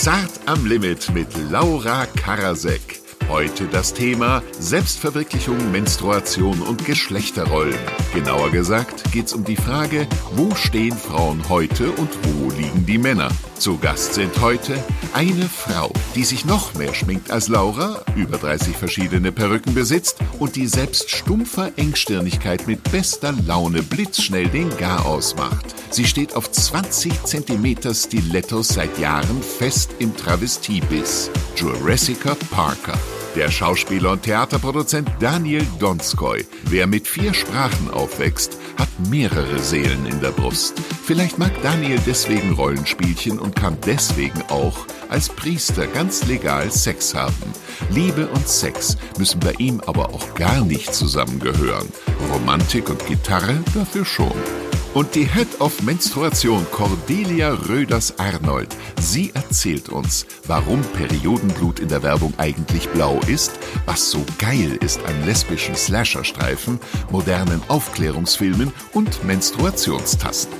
[0.00, 3.00] Zart am Limit mit Laura Karasek.
[3.28, 7.74] Heute das Thema Selbstverwirklichung, Menstruation und Geschlechterrollen.
[8.14, 10.06] Genauer gesagt geht es um die Frage,
[10.36, 13.28] wo stehen Frauen heute und wo liegen die Männer?
[13.58, 14.82] Zu Gast sind heute
[15.14, 20.54] eine Frau, die sich noch mehr schminkt als Laura, über 30 verschiedene Perücken besitzt und
[20.54, 25.74] die selbst stumpfer Engstirnigkeit mit bester Laune blitzschnell den Garaus macht.
[25.90, 31.30] Sie steht auf 20 cm Stilettos seit Jahren fest im Travestiebiss.
[31.56, 32.98] Jurassica Parker.
[33.34, 36.46] Der Schauspieler und Theaterproduzent Daniel Donskoy.
[36.64, 40.74] Wer mit vier Sprachen aufwächst, hat mehrere Seelen in der Brust.
[41.04, 47.52] Vielleicht mag Daniel deswegen Rollenspielchen und kann deswegen auch als Priester ganz legal Sex haben.
[47.90, 51.88] Liebe und Sex müssen bei ihm aber auch gar nicht zusammengehören.
[52.32, 54.67] Romantik und Gitarre dafür schon.
[54.94, 62.32] Und die Head of Menstruation Cordelia Röders-Arnold, sie erzählt uns, warum Periodenblut in der Werbung
[62.38, 63.52] eigentlich blau ist,
[63.84, 70.56] was so geil ist an lesbischen Slasherstreifen, modernen Aufklärungsfilmen und Menstruationstasten.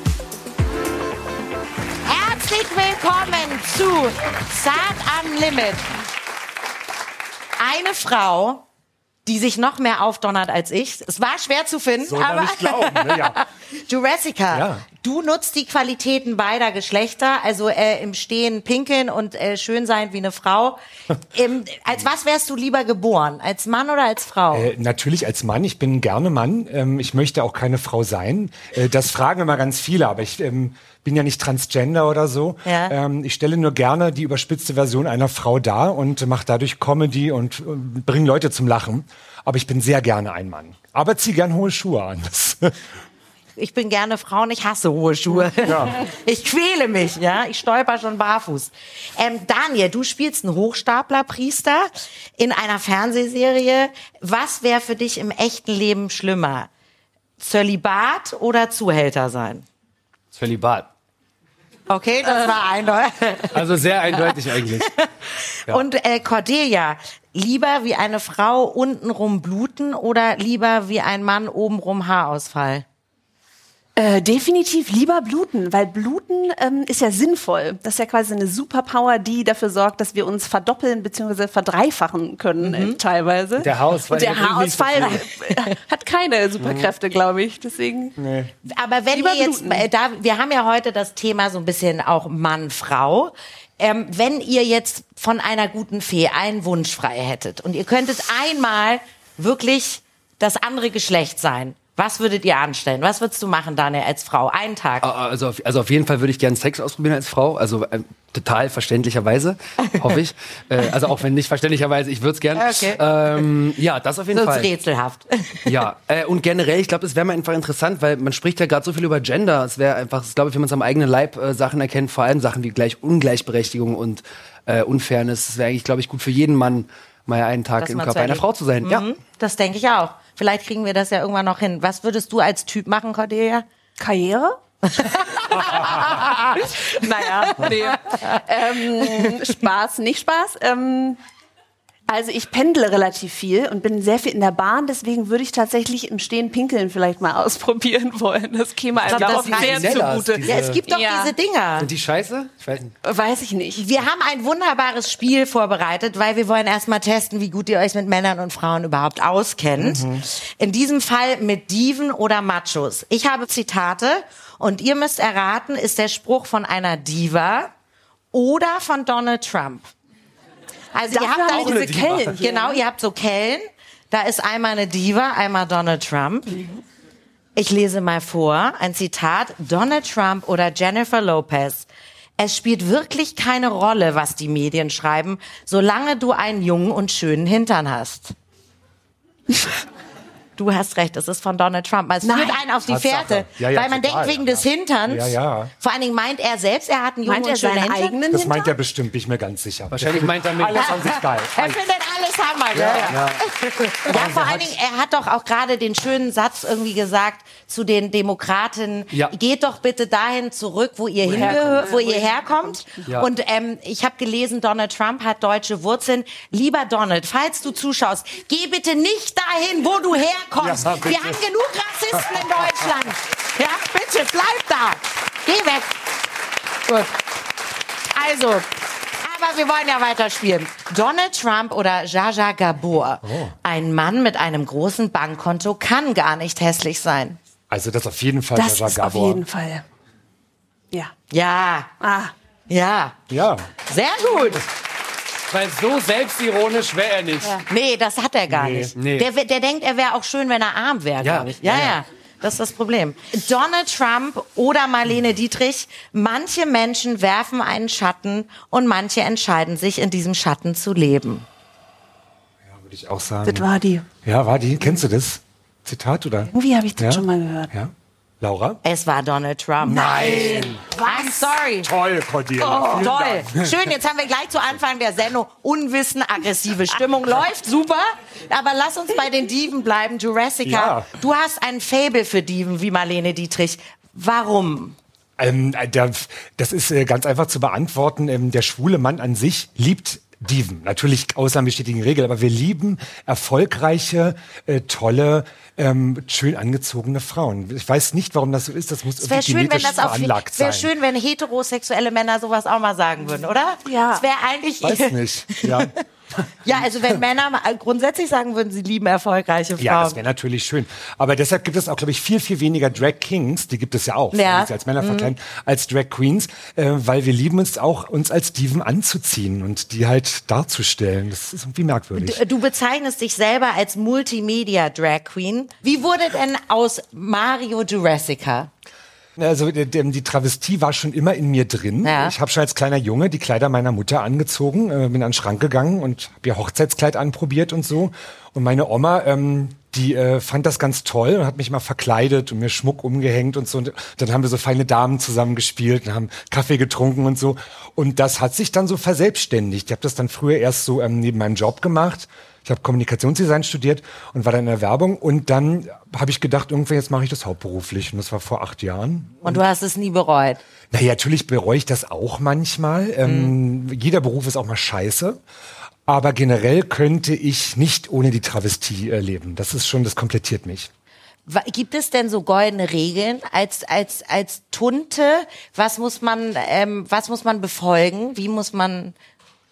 [2.06, 3.91] Herzlich willkommen zu
[4.62, 5.75] Zart am Limit.
[7.59, 8.68] Eine Frau,
[9.29, 11.03] die sich noch mehr aufdonnert als ich.
[11.07, 13.19] Es war schwer zu finden, Soll aber nicht glauben, ne?
[13.19, 13.33] ja.
[13.89, 14.79] Jurassica, Ja.
[15.09, 20.12] Du nutzt die Qualitäten beider Geschlechter, also äh, im Stehen pinkeln und äh, schön sein
[20.12, 20.78] wie eine Frau.
[21.37, 23.41] ähm, als was wärst du lieber geboren?
[23.42, 24.56] Als Mann oder als Frau?
[24.56, 25.65] Äh, natürlich als Mann.
[25.65, 26.69] Ich bin gerne Mann.
[26.70, 28.50] Ähm, ich möchte auch keine Frau sein.
[28.75, 32.56] Äh, das fragen immer ganz viele, aber ich ähm, bin ja nicht transgender oder so.
[32.67, 32.91] Ja.
[32.91, 37.31] Ähm, ich stelle nur gerne die überspitzte Version einer Frau dar und mache dadurch Comedy
[37.31, 39.05] und, und bringe Leute zum Lachen.
[39.47, 40.75] Aber ich bin sehr gerne ein Mann.
[40.93, 42.20] Aber zieh gern hohe Schuhe an.
[43.59, 45.53] Ich bin gerne Frau und ich hasse hohe Schuhe.
[46.27, 47.47] Ich quäle mich, ja.
[47.47, 48.70] Ich stolper schon barfuß.
[49.19, 51.77] Ähm, Daniel, du spielst einen Hochstaplerpriester
[52.37, 53.91] in einer Fernsehserie.
[54.20, 56.69] Was wäre für dich im echten Leben schlimmer?
[57.38, 59.65] Zölibat oder Zuhälter sein?
[60.31, 60.91] Zölibat.
[61.88, 63.12] Okay, das war eindeutig.
[63.54, 64.83] Also sehr eindeutig eigentlich.
[65.66, 66.99] Und äh, Cordelia,
[67.33, 72.84] lieber wie eine Frau untenrum bluten oder lieber wie ein Mann obenrum Haarausfall?
[73.98, 77.81] Äh, definitiv lieber bluten, weil bluten ähm, ist ja sinnvoll.
[77.82, 81.48] Das ist ja quasi eine Superpower, die dafür sorgt, dass wir uns verdoppeln bzw.
[81.48, 83.59] verdreifachen können äh, teilweise.
[83.59, 85.03] Der Haarausfall Und der Haarausfall
[85.91, 87.59] hat keine Superkräfte, glaube ich.
[87.59, 88.12] Deswegen.
[88.81, 91.65] Aber wenn Lieber ihr jetzt, äh, da, wir haben ja heute das Thema so ein
[91.65, 93.32] bisschen auch Mann-Frau.
[93.80, 98.19] Ähm, wenn ihr jetzt von einer guten Fee einen Wunsch frei hättet und ihr könntet
[98.44, 99.00] einmal
[99.38, 100.03] wirklich
[100.38, 103.03] das andere Geschlecht sein, was würdet ihr anstellen?
[103.03, 104.47] Was würdest du machen, Daniel, als Frau?
[104.48, 105.03] Einen Tag.
[105.03, 107.56] Also auf, also auf jeden Fall würde ich gerne Sex ausprobieren als Frau.
[107.56, 109.56] Also ähm, total verständlicherweise,
[110.03, 110.34] hoffe ich.
[110.69, 112.60] äh, also auch wenn nicht verständlicherweise, ich würde es gerne.
[112.70, 112.94] Okay.
[113.00, 114.60] Ähm, ja, das auf jeden Sonst Fall.
[114.60, 115.26] rätselhaft.
[115.64, 118.66] Ja, äh, und generell, ich glaube, es wäre mal einfach interessant, weil man spricht ja
[118.66, 119.65] gerade so viel über Gender.
[119.65, 122.22] Es wäre einfach, ich glaube, wenn man es am eigenen Leib äh, Sachen erkennt, vor
[122.25, 124.22] allem Sachen wie gleich Ungleichberechtigung und
[124.66, 126.84] äh, Unfairness, es wäre eigentlich, glaube ich, gut für jeden Mann,
[127.26, 128.36] mal einen Tag Das im Körper einer.
[128.36, 128.88] Frau zu sein.
[128.88, 129.00] Ja.
[129.00, 130.10] Mhm, Das denke ich auch.
[130.38, 131.82] Vielleicht kriegen wir das ja irgendwann noch hin.
[131.82, 133.65] Was würdest du als Typ machen, Cordelia?
[133.99, 134.59] Karriere?
[137.00, 137.82] naja, nee.
[138.47, 140.59] ähm, Spaß, nicht Spaß.
[140.60, 141.16] Ähm,
[142.11, 145.53] also ich pendle relativ viel und bin sehr viel in der Bahn, deswegen würde ich
[145.53, 148.55] tatsächlich im Stehen pinkeln vielleicht mal ausprobieren wollen.
[148.57, 150.41] Das käme das auch sehr zugute.
[150.41, 151.23] Ja, es gibt doch Ja.
[151.23, 151.79] diese Dinger.
[151.81, 152.49] Sind die scheiße?
[152.59, 152.97] Ich weiß nicht.
[153.05, 153.89] Weiß ich nicht.
[153.89, 157.95] Wir haben ein wunderbares Spiel vorbereitet, weil wir wollen erstmal testen, wie gut ihr euch
[157.95, 159.99] mit Männern und Frauen überhaupt auskennt.
[160.59, 163.05] In diesem Fall mit Diven oder Machos.
[163.11, 164.09] Ich habe Zitate
[164.59, 167.67] und ihr müsst erraten, ist der Spruch von einer Diva
[168.33, 169.83] oder von Donald Trump.
[170.93, 172.37] Also ihr habt wir diese Kellen.
[172.37, 173.60] Genau, ihr habt so Kellen.
[174.10, 176.47] Da ist einmal eine Diva, einmal Donald Trump.
[177.54, 181.87] Ich lese mal vor, ein Zitat, Donald Trump oder Jennifer Lopez.
[182.37, 187.47] Es spielt wirklich keine Rolle, was die Medien schreiben, solange du einen jungen und schönen
[187.47, 188.34] Hintern hast.
[190.59, 192.13] Du hast recht, es ist von Donald Trump.
[192.13, 193.27] Es führt einen auf die Tatsache.
[193.27, 194.53] Fährte, Ja, ja, weil man total, denkt wegen ja.
[194.53, 195.15] des Hinterns.
[195.15, 195.71] Ja, ja.
[195.78, 197.83] Vor allen Dingen meint er selbst, er hat einen jungen Meint er und schönen seinen
[197.84, 198.05] Hintern.
[198.05, 199.89] eigenen das meint er bestimmt, bin ich mir ganz sicher.
[199.89, 200.66] Wahrscheinlich meint er mit.
[200.66, 201.39] Alles an sich geil.
[201.57, 201.97] Er findet
[202.39, 204.15] alles Hammer, gell?
[204.15, 207.85] Ja, vor allen Dingen, er hat doch auch gerade den schönen Satz irgendwie gesagt zu
[207.85, 209.29] den Demokraten, Ja.
[209.29, 212.85] geht doch bitte dahin zurück, wo ihr hingehört, wo ihr herkommt.
[213.07, 213.21] Ja.
[213.21, 216.25] Und ähm, ich habe gelesen, Donald Trump hat deutsche Wurzeln.
[216.51, 220.85] Lieber Donald, falls du zuschaust, geh bitte nicht dahin, wo du herkommst.
[220.85, 220.95] Ja.
[221.05, 223.05] Wir haben genug Rassisten in Deutschland.
[223.59, 224.93] Ja, bitte, bleib da.
[225.45, 225.83] Geh weg.
[226.87, 227.05] Gut.
[228.25, 228.61] Also,
[229.41, 230.67] Aber wir wollen ja weiterspielen.
[230.97, 233.21] Donald Trump oder Jaja Gabor.
[233.63, 237.39] Ein Mann mit einem großen Bankkonto kann gar nicht hässlich sein.
[237.69, 239.29] Also das auf jeden Fall Das Jaja ist auf Gabor.
[239.29, 239.85] jeden Fall.
[240.93, 241.05] Ja.
[241.33, 242.23] Ja, Ah.
[242.67, 243.13] ja.
[243.31, 243.57] Ja.
[243.93, 244.53] Sehr gut.
[245.53, 247.47] Weil so selbstironisch wäre er nicht.
[247.71, 248.79] Nee, das hat er gar Nee.
[248.79, 248.97] nicht.
[248.97, 249.19] Nee.
[249.19, 251.37] Der, der denkt, er wäre auch schön, wenn er arm wäre, Ja.
[251.37, 251.61] glaube ich.
[251.63, 252.05] Ja, Ja, ja, ja.
[252.41, 253.15] Das ist das Problem.
[253.49, 255.89] Donald Trump oder Marlene Dietrich.
[256.12, 261.45] Manche Menschen werfen einen Schatten und manche entscheiden sich, in diesem Schatten zu leben.
[262.83, 263.50] Würde ich auch sagen.
[263.52, 264.00] Das war die.
[264.25, 264.76] Ja, war die.
[264.79, 265.40] Kennst du das
[265.85, 266.43] Zitat oder?
[266.47, 267.12] Irgendwie habe ich das Ja?
[267.12, 267.75] schon mal gehört.
[267.75, 267.90] Ja.
[268.40, 268.76] Laura?
[268.85, 269.95] Es war Donald Trump.
[269.95, 270.79] Nein.
[270.97, 271.83] I'm sorry.
[271.83, 272.93] Toll, Cordelia.
[272.93, 273.43] Vielen Toll.
[273.55, 273.67] Dank.
[273.67, 277.25] Schön, jetzt haben wir gleich zu Anfang der Sendung Unwissen, aggressive Stimmung.
[277.25, 277.97] Läuft super.
[278.50, 280.19] Aber lass uns bei den Diven bleiben.
[280.19, 281.07] Jurassica, Ja.
[281.21, 283.79] du hast ein Fable für Diven wie Marlene Dietrich.
[284.12, 284.95] Warum?
[285.38, 285.88] Ähm, äh,
[286.57, 288.29] das ist äh, ganz einfach zu beantworten.
[288.29, 290.83] Ähm, der schwule Mann an sich liebt Diven.
[290.85, 294.37] Natürlich Ausnahmen bestätigen Regel, aber wir lieben erfolgreiche,
[294.67, 295.45] äh, tolle,
[295.76, 297.75] ähm, schön angezogene Frauen.
[297.75, 298.93] Ich weiß nicht, warum das so ist.
[298.93, 300.81] Das muss Es irgendwie schön, wenn genetisch das veranlagt es wäre sein.
[300.90, 303.79] schön, wenn heterosexuelle Männer sowas auch mal sagen würden, oder?
[303.90, 304.14] Ja.
[304.14, 305.47] Es wäre eigentlich Weiß nicht.
[305.62, 305.87] Ja.
[306.64, 309.85] Ja, also wenn Männer mal grundsätzlich sagen würden, sie lieben erfolgreiche Frauen.
[309.85, 310.87] Ja, das wäre natürlich schön.
[311.16, 314.07] Aber deshalb gibt es auch, glaube ich, viel, viel weniger Drag Kings, die gibt es
[314.07, 314.64] ja auch, Ja.
[314.69, 318.83] als Männer verkleiden, als Drag Queens, äh, weil wir lieben es auch, uns als Diven
[318.83, 321.30] anzuziehen und die halt darzustellen.
[321.30, 322.37] Das ist irgendwie merkwürdig.
[322.38, 325.69] Du, du bezeichnest dich selber als Multimedia Drag Queen.
[325.83, 328.71] Wie wurde denn aus Mario Jurassica?
[329.38, 332.05] Also die, die Travestie war schon immer in mir drin.
[332.05, 332.29] Ja.
[332.29, 335.33] Ich habe schon als kleiner Junge die Kleider meiner Mutter angezogen, äh, bin an den
[335.33, 338.11] Schrank gegangen und habe ihr Hochzeitskleid anprobiert und so.
[338.55, 342.52] Und meine Oma, ähm, die äh, fand das ganz toll und hat mich mal verkleidet
[342.52, 343.79] und mir Schmuck umgehängt und so.
[343.79, 347.57] Und dann haben wir so feine Damen zusammen gespielt und haben Kaffee getrunken und so.
[347.95, 349.87] Und das hat sich dann so verselbstständigt.
[349.87, 352.29] Ich habe das dann früher erst so ähm, neben meinem Job gemacht.
[352.68, 354.02] Ich habe Kommunikationsdesign studiert
[354.35, 355.16] und war dann in der Werbung.
[355.16, 358.12] Und dann habe ich gedacht, irgendwann jetzt mache ich das hauptberuflich.
[358.12, 359.35] Und das war vor acht Jahren.
[359.40, 360.59] Und du hast es nie bereut.
[360.90, 363.11] Naja, natürlich bereue ich das auch manchmal.
[363.16, 365.38] Ähm, jeder Beruf ist auch mal scheiße.
[366.04, 369.54] Aber generell könnte ich nicht ohne die Travestie äh, leben.
[369.54, 370.90] Das ist schon, das komplettiert mich.
[371.73, 375.23] Gibt es denn so goldene Regeln als als als Tunte?
[375.75, 378.37] Was muss man ähm, was muss man befolgen?
[378.37, 379.14] Wie muss man?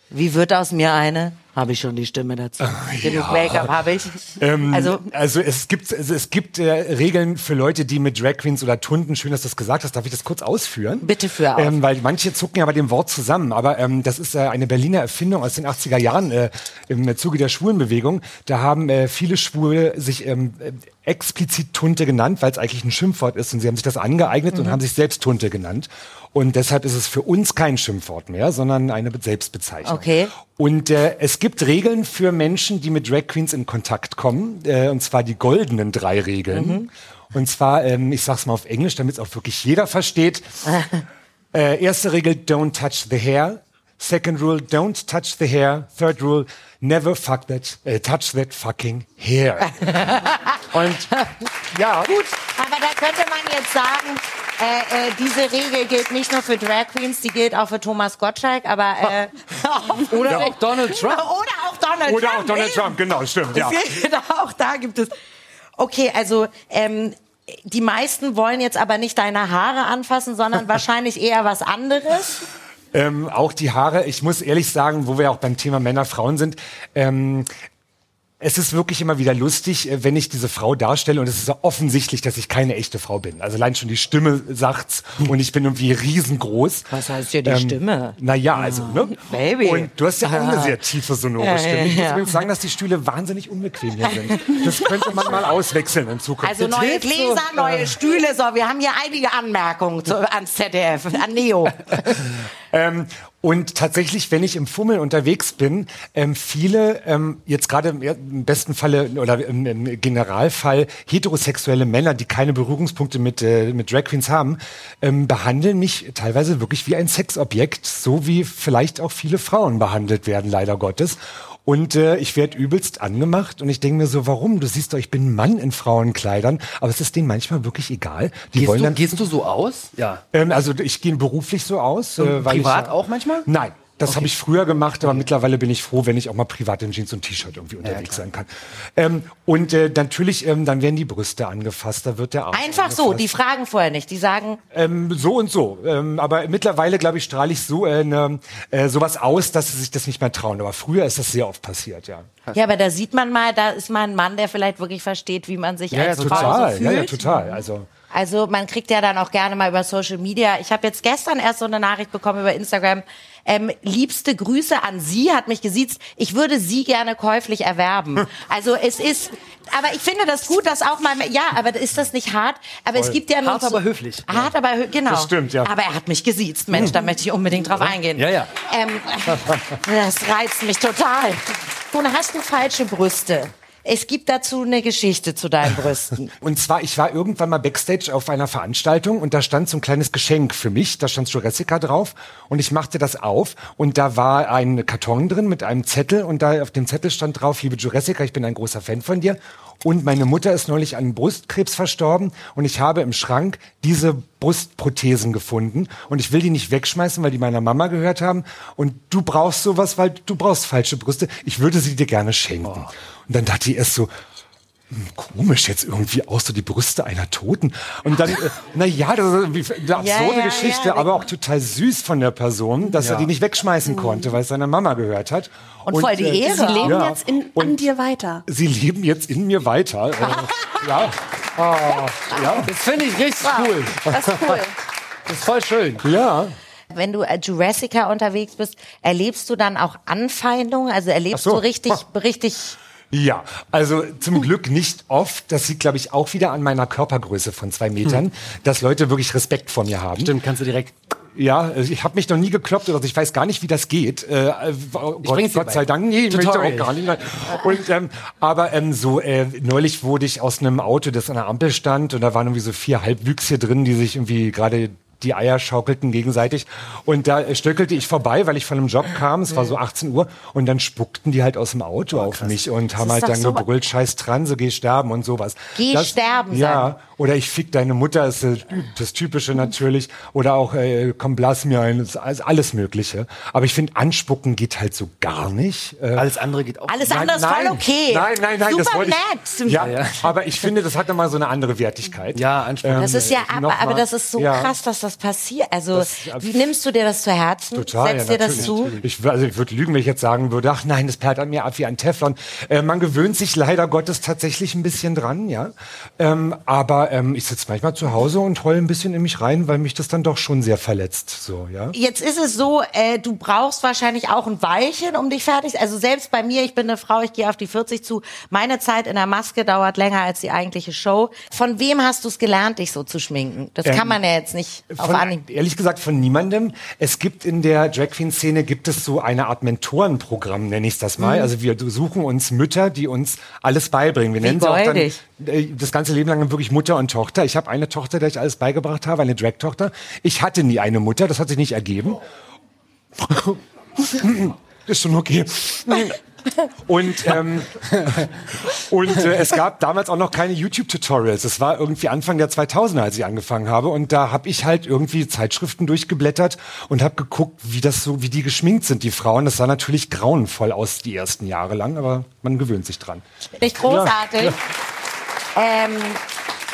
[0.09, 1.33] Wie wird aus mir eine?
[1.57, 2.63] Habe ich schon die Stimme dazu?
[3.03, 4.03] Genug Make-up habe ich.
[4.43, 8.37] Ähm, also also es gibt, also es gibt äh, Regeln für Leute, die mit Drag
[8.37, 11.01] Queens oder Tunden, schön, dass du das gesagt hast, darf ich das kurz ausführen?
[11.03, 11.63] Bitte führ aus.
[11.65, 14.67] Ähm, weil manche zucken ja bei dem Wort zusammen, aber ähm, das ist äh, eine
[14.67, 16.51] Berliner Erfindung aus den 80er Jahren äh,
[16.89, 18.21] im Zuge der Schwulenbewegung.
[18.45, 20.73] Da haben äh, viele Schwule sich ähm, äh,
[21.11, 24.55] explizit Tunte genannt, weil es eigentlich ein Schimpfwort ist und sie haben sich das angeeignet
[24.57, 24.61] Mhm.
[24.67, 25.89] und haben sich selbst Tunte genannt.
[26.35, 29.95] Und deshalb ist es für uns kein Schimpfwort mehr, sondern eine Be- Selbstbezeichnung.
[29.97, 30.29] Okay.
[30.59, 34.89] Und äh, es gibt Regeln für Menschen, die mit Drag Queens in Kontakt kommen, äh,
[34.89, 36.91] und zwar die goldenen drei Regeln.
[37.35, 40.43] Und zwar, ähm, ich sag's mal auf Englisch, damit es auch wirklich jeder versteht.
[41.55, 43.63] äh, erste Regel, don't touch the hair.
[43.99, 45.89] Second rule, don't touch the hair.
[45.99, 46.47] Third rule,
[46.81, 49.59] never fuck that, äh, touch that fucking hair.
[50.73, 50.97] und
[51.79, 52.25] ja, gut.
[52.59, 54.19] Aber da könnte jetzt sagen,
[54.61, 58.19] äh, äh, diese Regel gilt nicht nur für Drag Queens, die gilt auch für Thomas
[58.19, 59.29] Gottschalk, aber äh,
[60.17, 61.15] Oder auch Donald Trump.
[61.19, 62.41] oder auch Donald Oder Trump.
[62.41, 62.75] auch Donald eben.
[62.75, 63.71] Trump, genau, stimmt, ja.
[64.03, 65.09] Genau, auch da gibt es.
[65.77, 67.15] Okay, also ähm,
[67.65, 72.43] die meisten wollen jetzt aber nicht deine Haare anfassen, sondern wahrscheinlich eher was anderes.
[72.95, 76.39] Ähm, auch die Haare, ich muss ehrlich sagen, wo wir auch beim Thema Männer, Frauen
[76.39, 76.57] sind,
[76.95, 77.45] ähm,
[78.39, 81.47] es ist wirklich immer wieder lustig, äh, wenn ich diese Frau darstelle und es ist
[81.47, 83.41] so offensichtlich, dass ich keine echte Frau bin.
[83.41, 86.85] Also allein schon die Stimme sagt's und ich bin irgendwie riesengroß.
[86.91, 88.15] Was heißt hier die Stimme?
[88.21, 89.09] Naja, also, ne?
[89.31, 89.69] Baby.
[89.69, 91.87] Und du hast ja auch eine sehr tiefe, sonore Ja, Stimme.
[91.87, 92.11] Ich muss ja.
[92.11, 94.41] übrigens sagen, dass die Stühle wahnsinnig unbequem hier sind.
[94.67, 96.51] Das könnte man mal auswechseln in Zukunft.
[96.51, 96.99] Also neue.
[96.99, 98.35] Gläser, neue Stühle.
[98.35, 101.69] So, wir haben hier einige Anmerkungen zu, ans ZDF, an Neo.
[102.73, 103.07] Ähm,
[103.41, 108.75] und tatsächlich, wenn ich im Fummel unterwegs bin, ähm, viele, ähm, jetzt gerade im, besten
[108.75, 114.29] Falle oder im, im Generalfall heterosexuelle Männer, die keine Berührungspunkte mit, äh, mit Drag Queens
[114.29, 114.59] haben,
[115.01, 120.27] ähm, behandeln mich teilweise wirklich wie ein Sexobjekt, so wie vielleicht auch viele Frauen behandelt
[120.27, 121.17] werden, leider Gottes.
[121.67, 124.61] Und äh, ich werde übelst angemacht und ich denke mir so, warum?
[124.61, 127.91] Du siehst doch, ich bin ein Mann in Frauenkleidern, aber es ist denen manchmal wirklich
[127.91, 128.31] egal.
[128.55, 129.89] Die Gehst wollen du, dann gehst du so aus?
[129.97, 130.23] Ja.
[130.33, 132.21] ähm, also ich gehe beruflich so aus.
[132.21, 133.43] Und äh, weil privat ich, auch manchmal?
[133.47, 133.73] Nein.
[133.99, 136.83] Das habe ich früher gemacht, aber mittlerweile bin ich froh, wenn ich auch mal privat
[136.83, 138.45] in Jeans und T-Shirt irgendwie unterwegs sein kann.
[138.97, 142.91] Ähm, und äh, natürlich, ähm, dann werden die Brüste angefasst, da wird der Arsch Einfach
[142.91, 143.21] so, angefasst.
[143.21, 144.11] die fragen vorher nicht.
[144.11, 145.79] Die sagen, Ähm, so und so.
[145.85, 148.39] Ähm, aber mittlerweile, glaube ich, strahle ich so äh, ne,
[148.71, 150.61] äh, sowas aus, dass sie sich das nicht mehr trauen.
[150.61, 152.23] Aber früher ist das sehr oft passiert, ja.
[152.55, 155.49] ja, aber da sieht man mal, da ist mal ein Mann, der vielleicht wirklich versteht,
[155.49, 156.77] wie man sich Ja, ja, als Frau total.
[156.77, 157.11] so Ja, fühlt.
[157.11, 157.51] ja, total.
[157.51, 157.87] Also
[158.17, 160.57] Also man kriegt ja dann auch gerne mal über Social Media.
[160.59, 163.03] Ich habe jetzt gestern erst so eine Nachricht bekommen über Instagram.
[163.45, 166.01] Ähm, liebste Grüße an Sie, hat mich gesiezt.
[166.17, 168.27] Ich würde Sie gerne käuflich erwerben.
[168.49, 169.31] Also es ist,
[169.77, 172.57] aber ich finde das gut, dass auch mal, ja, aber ist das nicht hart?
[172.85, 174.25] Aber es gibt ja noch Hart, so, aber höflich.
[174.33, 175.11] Hart, aber hö- genau.
[175.11, 175.65] Das stimmt, ja.
[175.67, 178.19] Aber er hat mich gesiezt, Mensch, da möchte ich unbedingt drauf eingehen.
[178.19, 178.47] Ja, ja.
[178.75, 178.99] Ähm,
[179.85, 181.33] das reizt mich total.
[181.93, 183.51] Nun hast du falsche Brüste.
[183.89, 186.31] Es gibt dazu eine Geschichte zu deinen Brüsten.
[186.41, 189.81] Und zwar, ich war irgendwann mal Backstage auf einer Veranstaltung und da stand so ein
[189.81, 190.99] kleines Geschenk für mich.
[190.99, 192.15] Da stand Jurassica drauf
[192.49, 196.43] und ich machte das auf und da war ein Karton drin mit einem Zettel und
[196.43, 199.39] da auf dem Zettel stand drauf, liebe Jurassica, ich bin ein großer Fan von dir.
[199.85, 205.33] Und meine Mutter ist neulich an Brustkrebs verstorben und ich habe im Schrank diese Brustprothesen
[205.33, 208.45] gefunden und ich will die nicht wegschmeißen, weil die meiner Mama gehört haben.
[208.77, 211.29] Und du brauchst sowas, weil du brauchst falsche Brüste.
[211.45, 212.67] Ich würde sie dir gerne schenken.
[212.67, 212.87] Und
[213.29, 214.09] dann dachte ich erst so,
[215.17, 217.73] komisch jetzt irgendwie aus, so die Brüste einer Toten.
[218.05, 218.37] Und dann, äh,
[218.75, 220.97] na ja, das ist irgendwie eine absurde ja, Geschichte, ja.
[220.97, 224.49] aber auch total süß von der Person, dass er die nicht wegschmeißen konnte, weil es
[224.49, 225.51] seiner Mama gehört hat.
[225.51, 225.95] Mhm.
[225.95, 227.09] Und voll die äh, Ehre Sie leben Ja.
[227.09, 228.45] jetzt in, an Und- dir weiter.
[228.47, 230.11] Sie leben jetzt in mir weiter.
[230.87, 231.11] Äh, ja.
[231.57, 232.07] Ah,
[232.43, 232.63] ja.
[232.67, 233.85] Das finde ich richtig cool.
[234.05, 234.61] Das ist cool.
[235.27, 235.99] Das ist voll schön.
[236.05, 236.47] Ja.
[236.95, 240.93] Wenn du als Jurassica unterwegs bist, erlebst du dann auch Anfeindungen?
[240.93, 241.51] Also erlebst so.
[241.53, 242.77] du richtig, richtig,
[243.11, 245.51] Ja, also zum Glück nicht oft.
[245.53, 248.33] Das liegt, glaube ich, auch wieder an meiner Körpergröße von zwei Metern,
[248.65, 250.21] dass Leute wirklich Respekt vor mir haben.
[250.21, 250.93] Stimmt, kannst du direkt.
[251.37, 253.05] Ja, also ich habe mich noch nie gekloppt oder so.
[253.05, 254.27] Ich weiß gar nicht, wie das geht.
[254.29, 254.53] Äh,
[254.95, 256.07] oh Gott, Gott sei Dank.
[256.07, 257.09] Nee, ich möchte auch gar nicht.
[257.65, 258.11] Und, ähm,
[258.41, 262.15] aber ähm, so äh, neulich wurde ich aus einem Auto, das an der Ampel stand,
[262.15, 264.91] und da waren irgendwie so vier Halbwüchse drin, die sich irgendwie gerade
[265.23, 266.67] die Eier schaukelten gegenseitig.
[267.05, 269.43] Und da stöckelte ich vorbei, weil ich von einem Job kam.
[269.43, 270.29] Es war so 18 Uhr.
[270.53, 273.53] Und dann spuckten die halt aus dem Auto auf mich und haben halt dann so-
[273.53, 275.55] gebrüllt, scheiß Transe, geh sterben und sowas.
[275.77, 276.95] Geh sterben, Ja, sagen.
[277.19, 278.57] oder ich fick deine Mutter, ist äh,
[278.99, 280.09] das Typische natürlich.
[280.33, 283.27] Oder auch, äh, komm, blass mir ein, ist alles- Mögliche.
[283.53, 285.97] Aber ich finde, anspucken geht halt so gar nicht.
[286.03, 286.89] Äh, Alles andere geht auch.
[286.89, 288.11] alles andere ist voll okay.
[288.13, 289.61] Nein, nein, nein, das Super wollte ich.
[289.61, 289.71] nett.
[289.73, 289.87] Ja,
[290.25, 292.41] aber ich finde, das hat nochmal so eine andere Wertigkeit.
[292.41, 293.01] Ja, anspucken.
[293.01, 294.61] Das ist ja, äh, aber, aber das ist so ja.
[294.61, 295.69] krass, dass das passiert.
[295.71, 297.77] Also, Das- wie nimmst du dir das zu Herzen?
[297.77, 298.91] Total, Setzt ja, dir das zu?
[299.03, 301.51] Ich, also ich würde lügen, wenn ich jetzt sagen würde, ach nein, das perlt an
[301.51, 302.35] mir ab wie ein Teflon.
[302.69, 305.71] Äh, man gewöhnt sich leider Gottes tatsächlich ein bisschen dran, ja.
[306.19, 309.69] Ähm, aber ähm, ich sitze manchmal zu Hause und heule ein bisschen in mich rein,
[309.69, 311.45] weil mich das dann doch schon sehr verletzt.
[311.45, 311.91] So, ja.
[311.93, 315.79] Jetzt ist es so, äh, du brauchst wahrscheinlich auch ein Weilchen, um dich fertig.
[315.81, 318.23] Also selbst bei mir, ich bin eine Frau, ich gehe auf die 40 zu.
[318.51, 321.31] Meine Zeit in der Maske dauert länger als die eigentliche Show.
[321.53, 323.71] Von wem hast du es gelernt, dich so zu schminken?
[323.75, 325.51] Das kann man ja jetzt nicht Von, Anhieb.
[325.51, 326.73] ehrlich gesagt von niemandem.
[326.99, 330.99] Es gibt in der Drag Queen Szene gibt es so eine Art Mentorenprogramm, nenne ich
[330.99, 331.25] das Mhm.
[331.25, 331.41] mal.
[331.41, 334.35] Also wir suchen uns Mütter, die uns alles beibringen.
[334.35, 335.13] Wir nennen sie auch dann äh,
[335.79, 337.45] das ganze Leben lang wirklich Mutter und Tochter.
[337.45, 339.93] Ich habe eine Tochter, der ich alles beigebracht habe, eine Drag-Tochter.
[340.23, 342.17] Ich hatte nie eine Mutter, das hat sich nicht ergeben.
[344.87, 345.45] Ist schon okay.
[346.87, 347.63] Und, ähm,
[348.91, 351.45] und äh, es gab damals auch noch keine YouTube-Tutorials.
[351.45, 353.89] Es war irgendwie Anfang der 2000er, als ich angefangen habe.
[353.89, 358.31] Und da habe ich halt irgendwie Zeitschriften durchgeblättert und habe geguckt, wie das so, wie
[358.31, 359.45] die geschminkt sind, die Frauen.
[359.45, 363.23] Das sah natürlich grauenvoll aus die ersten Jahre lang, aber man gewöhnt sich dran.
[363.61, 364.53] Nicht großartig.
[365.57, 365.97] Ähm,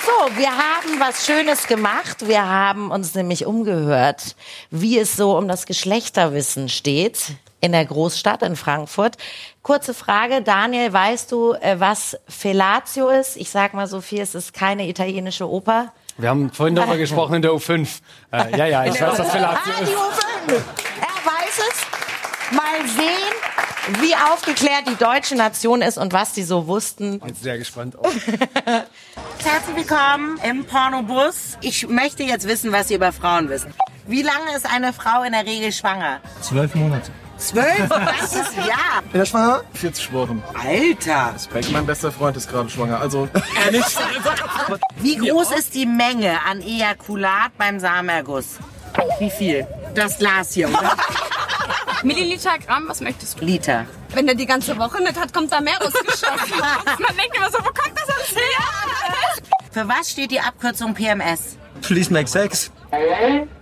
[0.04, 2.26] so, wir haben was Schönes gemacht.
[2.26, 4.34] Wir haben uns nämlich umgehört,
[4.70, 9.16] wie es so um das Geschlechterwissen steht in der Großstadt in Frankfurt.
[9.62, 13.36] Kurze Frage, Daniel, weißt du, äh, was Fellatio ist?
[13.36, 15.92] Ich sag mal so viel, es ist keine italienische Oper.
[16.18, 17.88] Wir haben vorhin darüber gesprochen in der U5.
[18.32, 19.92] Äh, ja, ja, ich weiß, was Fellatio Ah, die ist.
[19.92, 20.54] U5.
[21.00, 22.56] Er weiß es.
[22.56, 27.20] Mal sehen, wie aufgeklärt die deutsche Nation ist und was die so wussten.
[27.20, 27.96] Bin sehr gespannt.
[28.04, 31.56] Herzlich willkommen im Pornobus.
[31.60, 33.72] Ich möchte jetzt wissen, was Sie über Frauen wissen.
[34.06, 36.20] Wie lange ist eine Frau in der Regel schwanger?
[36.42, 37.10] Zwölf Monate.
[37.42, 39.02] Zwölf ganzes Jahr.
[39.12, 39.62] Er schwanger?
[39.74, 40.42] 40 Wochen.
[40.54, 41.34] Alter.
[41.52, 43.00] Beck, mein bester Freund ist gerade schwanger.
[43.00, 43.28] Also,
[44.96, 48.58] Wie groß ist die Menge an Ejakulat beim Samenerguss?
[49.18, 49.66] Wie viel?
[49.94, 50.96] Das Glas hier, oder?
[52.04, 53.44] Milliliter, Gramm, was möchtest du?
[53.44, 53.86] Liter.
[54.14, 56.58] Wenn der die ganze Woche nicht hat, kommt da mehr rausgeschossen.
[56.58, 59.42] Man denkt immer so, wo kommt das alles her?
[59.72, 61.56] Für was steht die Abkürzung PMS?
[61.80, 62.70] Please make sex.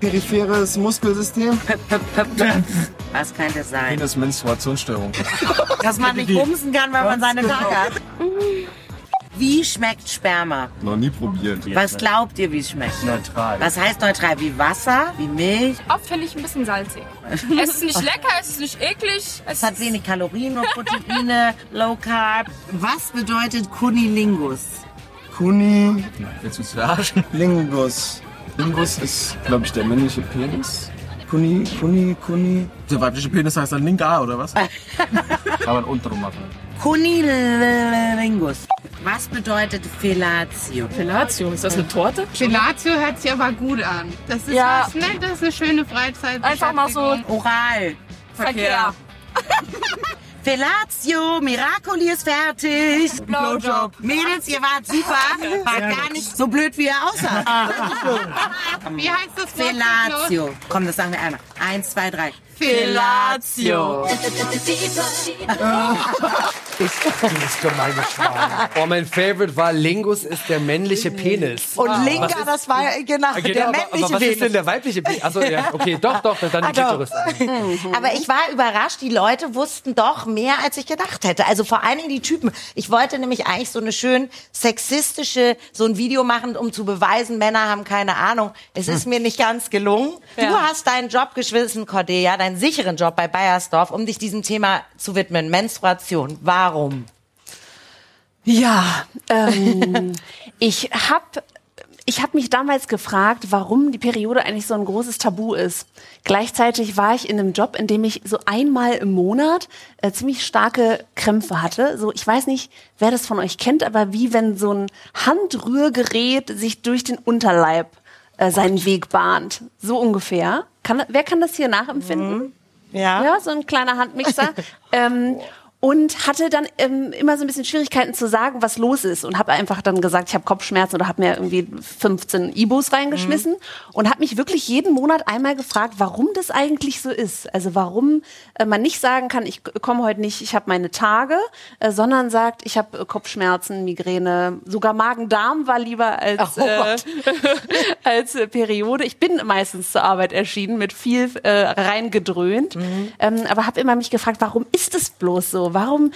[0.01, 1.59] Peripheres Muskelsystem.
[3.13, 3.97] Was könnte es sein?
[3.97, 5.13] Penis Menstruationsstörung.
[5.83, 7.93] Dass man nicht bumsen kann, wenn man seine Tage hat.
[9.37, 10.69] Wie schmeckt Sperma?
[10.83, 11.75] Noch nie probiert.
[11.75, 13.03] Was glaubt ihr, wie es schmeckt?
[13.05, 13.59] Neutral.
[13.59, 14.39] Was heißt neutral?
[14.39, 15.15] Wie Wasser?
[15.17, 15.79] Wie Milch?
[15.89, 17.03] Oft finde ich ein bisschen salzig.
[17.31, 19.17] Es ist nicht lecker, es ist nicht eklig.
[19.17, 22.49] Es Es hat wenig Kalorien und Proteine, Low Carb.
[22.73, 24.61] Was bedeutet Kunilingus?
[25.35, 26.05] Kuni.
[26.43, 27.25] Willst du uns verarschen?
[27.33, 28.21] Lingus.
[28.59, 30.91] Lingus ist, glaube ich, der männliche Penis.
[31.31, 32.69] Kuni, Kuni, Kuni.
[32.91, 34.53] Der weibliche Penis heißt dann Linga, oder was?
[35.61, 36.43] Kann man untenrum machen.
[36.83, 38.67] Kunilingus.
[39.05, 40.89] Was bedeutet Fellatio?
[40.89, 42.27] Fellatio, ist das eine Torte?
[42.37, 44.13] Gelatio hört sich aber gut an.
[44.27, 44.83] Das ist Ja.
[44.87, 46.43] was Nettes, eine schöne Freizeit.
[46.43, 47.95] Einfach mal so Oral.
[48.35, 48.93] Verkehr.
[50.43, 53.13] Fellatio, Miracoli ist fertig.
[53.27, 53.93] Blowjob.
[54.01, 55.65] Mädels, ihr wart super.
[55.65, 57.45] War gar nicht so blöd, wie ihr aussah.
[58.93, 59.69] Wie heißt das Wort?
[59.69, 60.55] Fellatio.
[60.69, 61.41] Komm, das sagen wir einmal.
[61.59, 62.33] Eins, zwei, drei.
[62.61, 64.07] Fellatio.
[66.79, 68.69] Dieses gemeine Schwein.
[68.83, 71.63] Oh, mein Favorite war Lingus ist der männliche Penis.
[71.77, 74.39] Und Linka, Was ist- das war genau, Ah, der aber, männliche aber was ist denn
[74.39, 74.53] Penis.
[74.53, 75.23] der weibliche Penis?
[75.23, 77.07] Achso, ja, okay, doch, doch, dann die doch.
[77.35, 77.81] Klitoris.
[77.95, 81.47] Aber ich war überrascht, die Leute wussten doch mehr, als ich gedacht hätte.
[81.47, 82.51] Also vor allen Dingen die Typen.
[82.75, 87.39] Ich wollte nämlich eigentlich so eine schön sexistische, so ein Video machen, um zu beweisen,
[87.39, 88.53] Männer haben keine Ahnung.
[88.75, 90.13] Es ist mir nicht ganz gelungen.
[90.37, 90.63] Du Ja.
[90.69, 95.15] hast deinen Job geschwissen, Cordelia, deinen sicheren Job bei Bayersdorf, um dich diesem Thema zu
[95.15, 95.51] widmen.
[95.51, 96.39] Menstruation.
[96.43, 97.07] Warum?
[98.45, 100.13] Ja, ähm,
[100.59, 101.43] ich habe
[102.07, 105.87] ich hab mich damals gefragt, warum die Periode eigentlich so ein großes Tabu ist.
[106.25, 110.45] Gleichzeitig war ich in einem Job, in dem ich so einmal im Monat äh, ziemlich
[110.45, 111.99] starke Krämpfe hatte.
[111.99, 116.49] So, ich weiß nicht, wer das von euch kennt, aber wie wenn so ein Handrührgerät
[116.59, 118.00] sich durch den Unterleib
[118.41, 119.63] äh, seinen Weg bahnt.
[119.83, 120.65] So ungefähr.
[120.83, 122.55] Kann, wer kann das hier nachempfinden?
[122.91, 123.23] Ja.
[123.23, 124.49] Ja, so ein kleiner Handmixer.
[124.93, 125.37] ähm,
[125.81, 129.25] und hatte dann ähm, immer so ein bisschen Schwierigkeiten zu sagen, was los ist.
[129.25, 131.67] Und habe einfach dann gesagt, ich habe Kopfschmerzen oder habe mir irgendwie
[131.99, 133.57] 15 Ibos reingeschmissen.
[133.95, 137.53] Und habe mich wirklich jeden Monat einmal gefragt, warum das eigentlich so ist.
[137.55, 138.23] Also warum
[138.59, 141.37] äh, man nicht sagen kann, ich komme heute nicht, ich habe meine Tage,
[141.79, 146.97] äh, sondern sagt, ich habe äh, Kopfschmerzen, Migräne, sogar Magen-Darm war lieber als, Oh äh,
[148.05, 149.05] als äh, Periode.
[149.05, 152.77] Ich bin meistens zur Arbeit erschienen mit viel äh, reingedröhnt,
[153.19, 155.70] ähm, aber habe immer mich gefragt, warum ist es bloß so?
[155.75, 156.13] Warum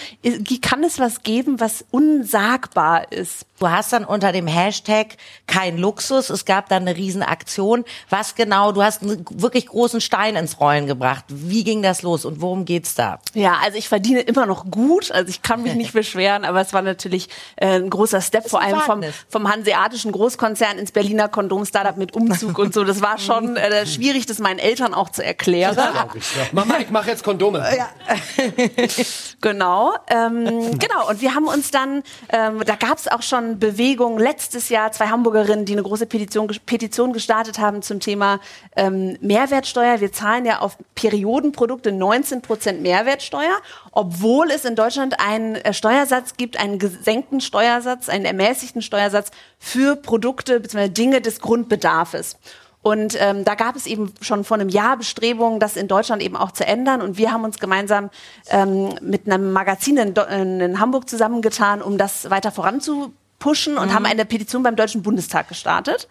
[0.63, 3.47] kann es was geben, was unsagbar ist?
[3.61, 7.85] Du hast dann unter dem Hashtag kein Luxus, es gab dann eine Riesenaktion.
[8.11, 11.25] Was genau, du hast einen wirklich großen Stein ins Rollen gebracht.
[11.29, 13.21] Wie ging das los und worum geht's da?
[13.33, 16.73] Ja, also ich verdiene immer noch gut, also ich kann mich nicht beschweren, aber es
[16.73, 21.97] war natürlich äh, ein großer Step, vor allem vom, vom hanseatischen Großkonzern ins Berliner Kondom-Startup
[21.97, 22.85] mit Umzug und so.
[22.85, 25.77] Das war schon äh, schwierig, das meinen Eltern auch zu erklären.
[26.53, 27.65] Mama, ich mache jetzt Kondome.
[29.45, 30.47] Genau, ähm,
[30.79, 31.11] genau.
[31.11, 35.09] Und wir haben uns dann, ähm, da gab es auch schon Bewegungen letztes Jahr, zwei
[35.09, 38.41] Hamburgerinnen, die eine große Petition, Petition gestartet haben zum Thema
[38.75, 40.01] ähm, Mehrwertsteuer.
[40.01, 43.59] Wir zahlen ja auf Periodenprodukte 19 Prozent Mehrwertsteuer,
[43.93, 49.95] obwohl es in Deutschland einen äh, Steuersatz gibt, einen gesenkten Steuersatz, einen ermäßigten Steuersatz für
[49.95, 50.89] Produkte bzw.
[50.89, 52.39] Dinge des Grundbedarfes.
[52.85, 56.37] Und ähm, da gab es eben schon vor einem Jahr Bestrebungen, das in Deutschland eben
[56.37, 57.01] auch zu ändern.
[57.01, 58.11] Und wir haben uns gemeinsam
[58.51, 64.27] ähm, mit einem Magazin in, in Hamburg zusammengetan, um das weiter voranzupushen und haben eine
[64.27, 66.09] Petition beim Deutschen Bundestag gestartet.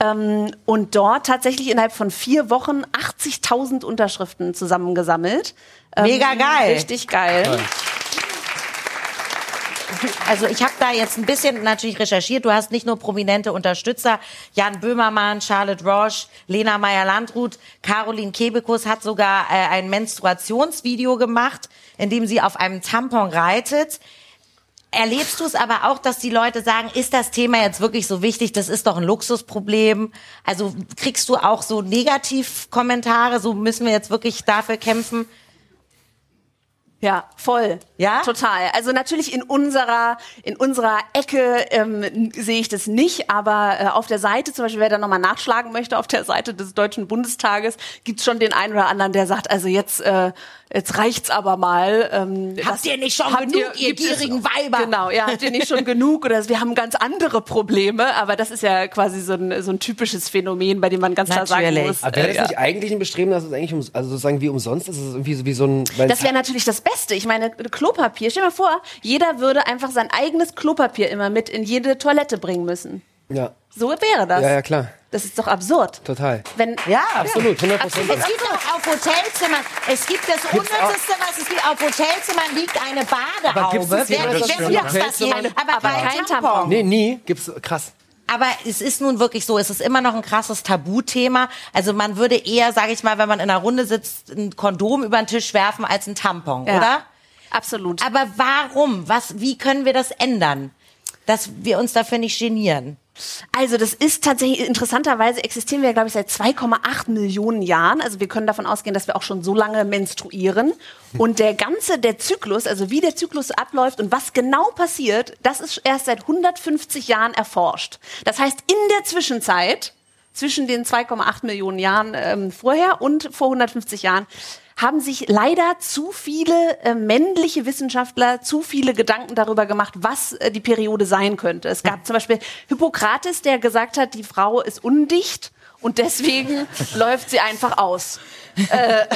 [0.00, 5.54] Ähm, und dort tatsächlich innerhalb von vier Wochen 80.000 Unterschriften zusammengesammelt.
[5.96, 6.72] Ähm, Mega geil.
[6.72, 7.60] Richtig geil.
[10.26, 12.44] Also ich habe da jetzt ein bisschen natürlich recherchiert.
[12.44, 14.20] Du hast nicht nur prominente Unterstützer.
[14.54, 22.10] Jan Böhmermann, Charlotte Roche, Lena Meyer-Landrut, Caroline Kebekus hat sogar äh, ein Menstruationsvideo gemacht, in
[22.10, 24.00] dem sie auf einem Tampon reitet.
[24.92, 28.22] Erlebst du es aber auch, dass die Leute sagen, ist das Thema jetzt wirklich so
[28.22, 28.52] wichtig?
[28.52, 30.12] Das ist doch ein Luxusproblem.
[30.44, 35.28] Also kriegst du auch so Negativkommentare, so müssen wir jetzt wirklich dafür kämpfen?
[37.02, 37.78] Ja, voll.
[37.96, 38.20] Ja?
[38.20, 38.70] Total.
[38.74, 44.06] Also natürlich in unserer, in unserer Ecke ähm, sehe ich das nicht, aber äh, auf
[44.06, 47.78] der Seite, zum Beispiel, wer da nochmal nachschlagen möchte, auf der Seite des Deutschen Bundestages,
[48.04, 50.32] gibt's schon den einen oder anderen, der sagt, also jetzt, äh,
[50.72, 52.08] jetzt reicht's aber mal.
[52.12, 54.84] Ähm, Habt das- ihr nicht schon habt genug, ihr es- gierigen Weiber?
[54.84, 58.50] Genau, ja, habt ihr nicht schon genug oder wir haben ganz andere Probleme, aber das
[58.50, 61.62] ist ja quasi so ein, so ein typisches Phänomen, bei dem man ganz klar sagen
[61.64, 61.86] Natürlich.
[61.86, 62.02] muss.
[62.02, 64.48] Aber wäre äh, das nicht eigentlich ein Bestreben, dass es eigentlich um, also sozusagen wie
[64.48, 64.96] umsonst ist?
[64.96, 65.84] Es ist irgendwie so wie so ein.
[65.96, 67.14] weil Das wäre natürlich das Beste.
[67.14, 68.30] Ich meine, Klopapier.
[68.30, 72.38] Stell dir mal vor, jeder würde einfach sein eigenes Klopapier immer mit in jede Toilette
[72.38, 73.02] bringen müssen.
[73.30, 73.52] Ja.
[73.74, 74.42] So wäre das.
[74.42, 74.88] Ja, ja, klar.
[75.12, 76.04] Das ist doch absurd.
[76.04, 76.42] Total.
[76.56, 78.10] Wenn, Ja, Absolut, 100 Prozent.
[78.10, 81.64] Es gibt auch auf Hotelzimmern, es gibt das Unnützeste, was es gibt.
[81.66, 84.04] Auf Hotelzimmern liegt eine Aber gibt's Badehaube.
[84.08, 85.36] Wer, Das wer nutzt das hier?
[85.36, 86.28] Aber, Aber kein kein Tampon.
[86.50, 86.68] Tampon.
[86.68, 87.20] Nee, nie.
[87.26, 87.92] Gibt's krass.
[88.32, 91.48] Aber es ist nun wirklich so, es ist immer noch ein krasses Tabuthema.
[91.72, 95.02] Also man würde eher, sage ich mal, wenn man in einer Runde sitzt, ein Kondom
[95.02, 96.76] über den Tisch werfen als ein Tampon, Ja.
[96.76, 97.02] oder?
[97.50, 98.04] Absolut.
[98.06, 99.08] Aber warum?
[99.08, 100.70] Was, wie können wir das ändern?
[101.26, 102.96] Dass wir uns dafür nicht genieren.
[103.52, 108.00] Also das ist tatsächlich, interessanterweise existieren wir, glaube ich, seit 2,8 Millionen Jahren.
[108.00, 110.72] Also wir können davon ausgehen, dass wir auch schon so lange menstruieren.
[111.18, 115.60] Und der ganze, der Zyklus, also wie der Zyklus abläuft und was genau passiert, das
[115.60, 117.98] ist erst seit 150 Jahren erforscht.
[118.24, 119.92] Das heißt, in der Zwischenzeit,
[120.32, 124.26] zwischen den 2,8 Millionen Jahren ähm, vorher und vor 150 Jahren,
[124.80, 130.50] haben sich leider zu viele äh, männliche Wissenschaftler zu viele Gedanken darüber gemacht, was äh,
[130.50, 131.68] die Periode sein könnte.
[131.68, 132.38] Es gab zum Beispiel
[132.68, 138.20] Hippokrates, der gesagt hat, die Frau ist undicht und deswegen läuft sie einfach aus.
[138.56, 139.06] Äh,